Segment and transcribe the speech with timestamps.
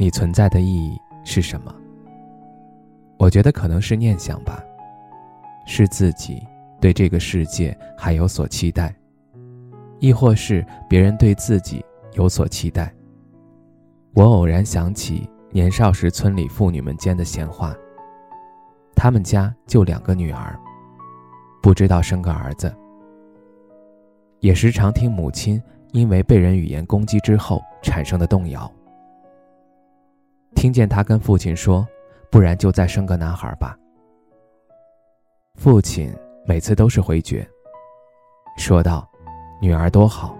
[0.00, 1.74] 你存在的意义是什么？
[3.18, 4.62] 我觉得可能是念想吧，
[5.66, 6.40] 是自己
[6.80, 8.94] 对这个世界还有所期待，
[9.98, 12.94] 亦或是别人对自己有所期待。
[14.14, 17.74] 我偶然想起年少时村里妇女们间的闲话，
[18.94, 20.56] 他们家就两个女儿，
[21.60, 22.72] 不知道生个儿子，
[24.38, 25.60] 也时常听母亲
[25.90, 28.72] 因为被人语言攻击之后产生的动摇。
[30.54, 31.86] 听见他跟父亲说
[32.30, 33.76] ：“不然就再生个男孩吧。”
[35.56, 36.12] 父亲
[36.46, 37.48] 每次都是回绝，
[38.56, 39.08] 说道
[39.60, 40.36] ：“女儿多好。”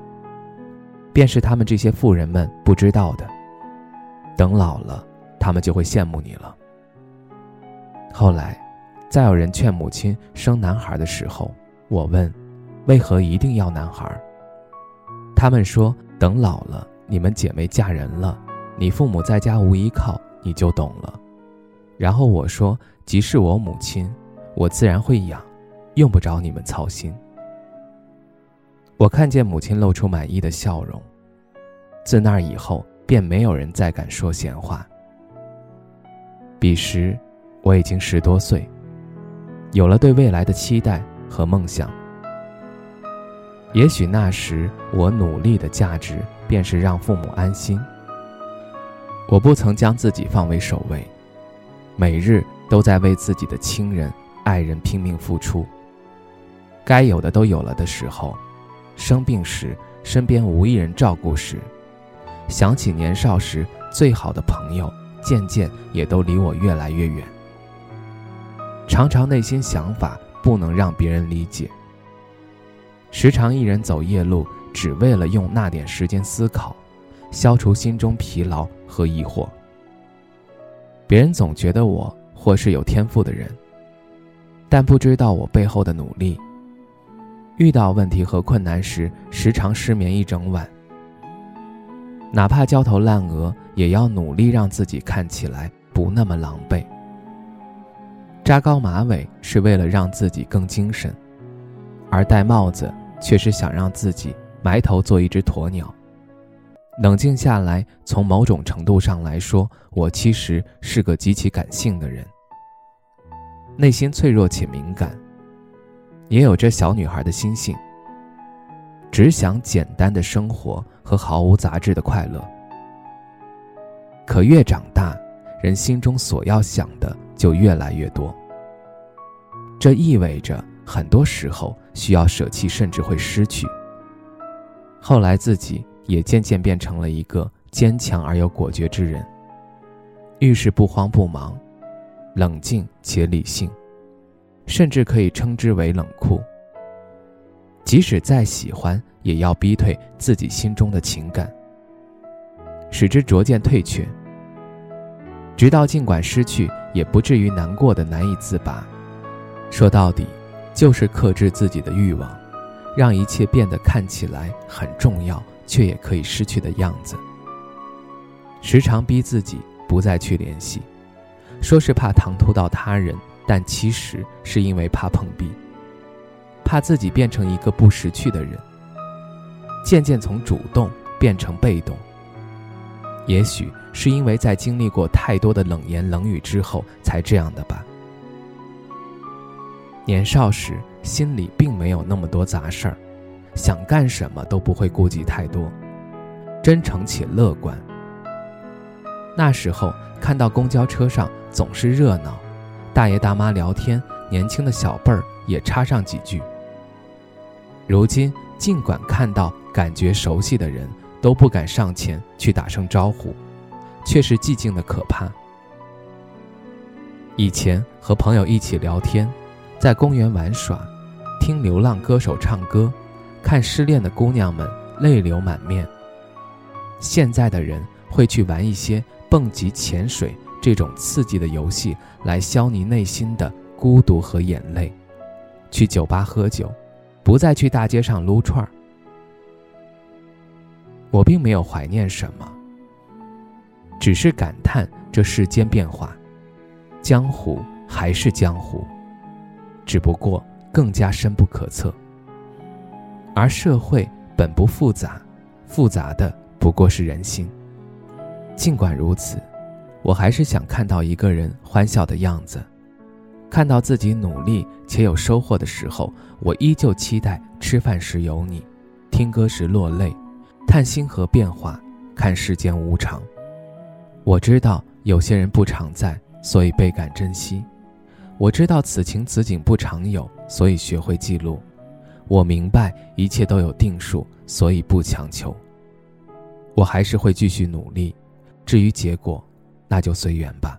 [1.13, 3.27] 便是他们这些富人们不知道的，
[4.37, 5.05] 等老了，
[5.41, 6.57] 他们就会羡慕你了。
[8.13, 8.61] 后来，
[9.09, 11.53] 再有人劝母亲生男孩的时候，
[11.89, 12.33] 我问
[12.87, 14.09] ：“为何一定要男孩？”
[15.35, 18.39] 他们说：“等老了，你们姐妹嫁人了。”
[18.79, 21.19] 你父母在家无依靠，你就懂了。
[21.97, 24.09] 然后我说：“即是我母亲，
[24.55, 25.43] 我自然会养，
[25.95, 27.13] 用不着你们操心。”
[28.97, 31.03] 我看见母亲露出满意的笑容。
[32.05, 34.87] 自那以后，便没有人再敢说闲话。
[36.61, 37.19] 彼时，
[37.63, 38.69] 我已经十多岁，
[39.73, 41.91] 有了对未来的期待和梦想。
[43.73, 47.79] 也许那时我努力的价值，便是让父母安心。
[49.29, 51.07] 我不曾将自己放为首位，
[51.97, 54.11] 每日都在为自己的亲人、
[54.43, 55.67] 爱人拼命付出。
[56.83, 58.35] 该有的都有了的时候，
[58.97, 61.59] 生病时身边无一人照顾时，
[62.49, 64.91] 想起年少时最好的朋友，
[65.23, 67.23] 渐渐也都离我越来越远。
[68.89, 71.71] 常常内心想法不能让别人理解，
[73.11, 76.75] 时常一人走夜路，只为了用那点时间思考。
[77.31, 79.47] 消除心中疲劳和疑惑。
[81.07, 83.49] 别人总觉得我或是有天赋的人，
[84.69, 86.37] 但不知道我背后的努力。
[87.59, 90.69] 遇到问题和困难时，时常失眠一整晚。
[92.31, 96.85] 哪怕焦头烂额，也要努力让自己看起来不那么狼狈。
[98.45, 101.15] 扎高马尾是为了让自己更精神，
[102.11, 105.93] 而戴帽子却是想让自己埋头做一只鸵鸟。
[107.01, 112.27] 冷静下来，从某种程度上来说，我其实是个极其感性的人，
[113.77, 115.17] 内心脆弱且敏感，
[116.29, 117.77] 也有着小女孩的心性，
[119.13, 122.45] 只想简单的生活和毫无杂质的快乐。
[124.27, 125.17] 可越长大，
[125.63, 128.35] 人心中所要想的就越来越多，
[129.79, 133.69] 这意味着很多时候需要舍弃，甚至会失去。
[135.01, 135.87] 后来自己。
[136.09, 139.25] 也渐渐变成了一个坚强而又果决之人。
[140.41, 141.57] 遇事不慌不忙，
[142.35, 143.71] 冷静且理性，
[144.67, 146.41] 甚至可以称之为冷酷。
[147.85, 151.53] 即使再喜欢，也要逼退自己心中的情感，
[152.91, 154.07] 使之逐渐退却，
[155.57, 158.87] 直到尽管失去，也不至于难过的难以自拔。
[159.71, 160.27] 说到底，
[160.73, 162.31] 就是克制自己的欲望，
[162.97, 165.43] 让一切变得看起来很重要。
[165.69, 167.17] 却也可以失去的样子。
[168.61, 169.59] 时常逼自己
[169.89, 170.83] 不再去联系，
[171.63, 173.15] 说是怕唐突到他人，
[173.47, 175.49] 但其实是因为怕碰壁，
[176.65, 178.59] 怕自己变成一个不识趣的人，
[179.85, 180.91] 渐渐从主动
[181.21, 181.97] 变成被动。
[183.27, 187.85] 也许是因为在经历过太多的冷言冷语之后才这样的吧。
[190.05, 192.97] 年少时心里并没有那么多杂事儿。
[193.59, 195.71] 想干什么都不会顾忌太多，
[196.63, 197.77] 真诚且乐观。
[199.37, 202.39] 那时候看到公交车上总是热闹，
[202.95, 204.01] 大爷大妈聊天，
[204.31, 206.41] 年轻的小辈儿也插上几句。
[207.89, 210.89] 如今尽管看到感觉熟悉的人，
[211.21, 213.35] 都不敢上前去打声招呼，
[214.07, 215.29] 却是寂静的可怕。
[217.35, 219.29] 以前和朋友一起聊天，
[219.81, 220.81] 在公园玩耍，
[221.41, 222.93] 听流浪歌手唱歌。
[223.49, 224.69] 看失恋的姑娘们
[225.01, 225.89] 泪流满面。
[227.01, 234.93] 现在的人会去玩一些蹦极、潜水这种刺激的游戏来消弭内心的孤独和眼泪，
[235.71, 236.71] 去酒吧喝酒，
[237.23, 238.69] 不再去大街上撸串儿。
[241.11, 242.47] 我并没有怀念什么，
[243.99, 246.15] 只是感叹这世间变化，
[247.01, 248.87] 江湖还是江湖，
[249.87, 251.91] 只不过更加深不可测。
[253.39, 254.05] 而社会
[254.37, 255.23] 本不复杂，
[255.65, 257.49] 复杂的不过是人心。
[258.57, 259.41] 尽管如此，
[260.03, 262.61] 我还是想看到一个人欢笑的样子，
[263.49, 268.67] 看到自己努力且有收获的时候，我依旧期待吃饭时有你，
[269.09, 270.13] 听歌时落泪。
[270.67, 271.81] 看星河变化，
[272.17, 273.23] 看世间无常。
[274.25, 277.63] 我知道有些人不常在，所以倍感珍惜；
[278.37, 281.63] 我知道此情此景不常有，所以学会记录。
[282.29, 285.55] 我明白一切都有定数，所以不强求。
[286.75, 288.15] 我还是会继续努力，
[288.65, 289.43] 至于结果，
[289.89, 290.79] 那就随缘吧。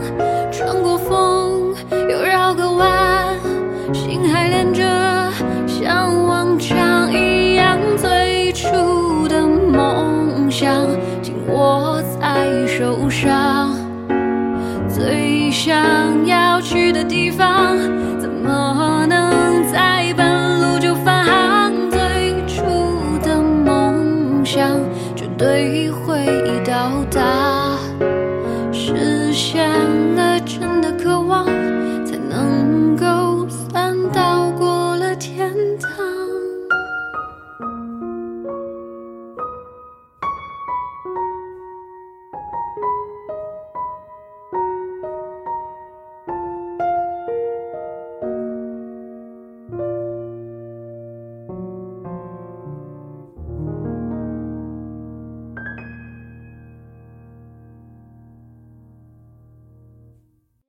[11.21, 13.75] 紧握在手上，
[14.87, 17.77] 最想要去的地方，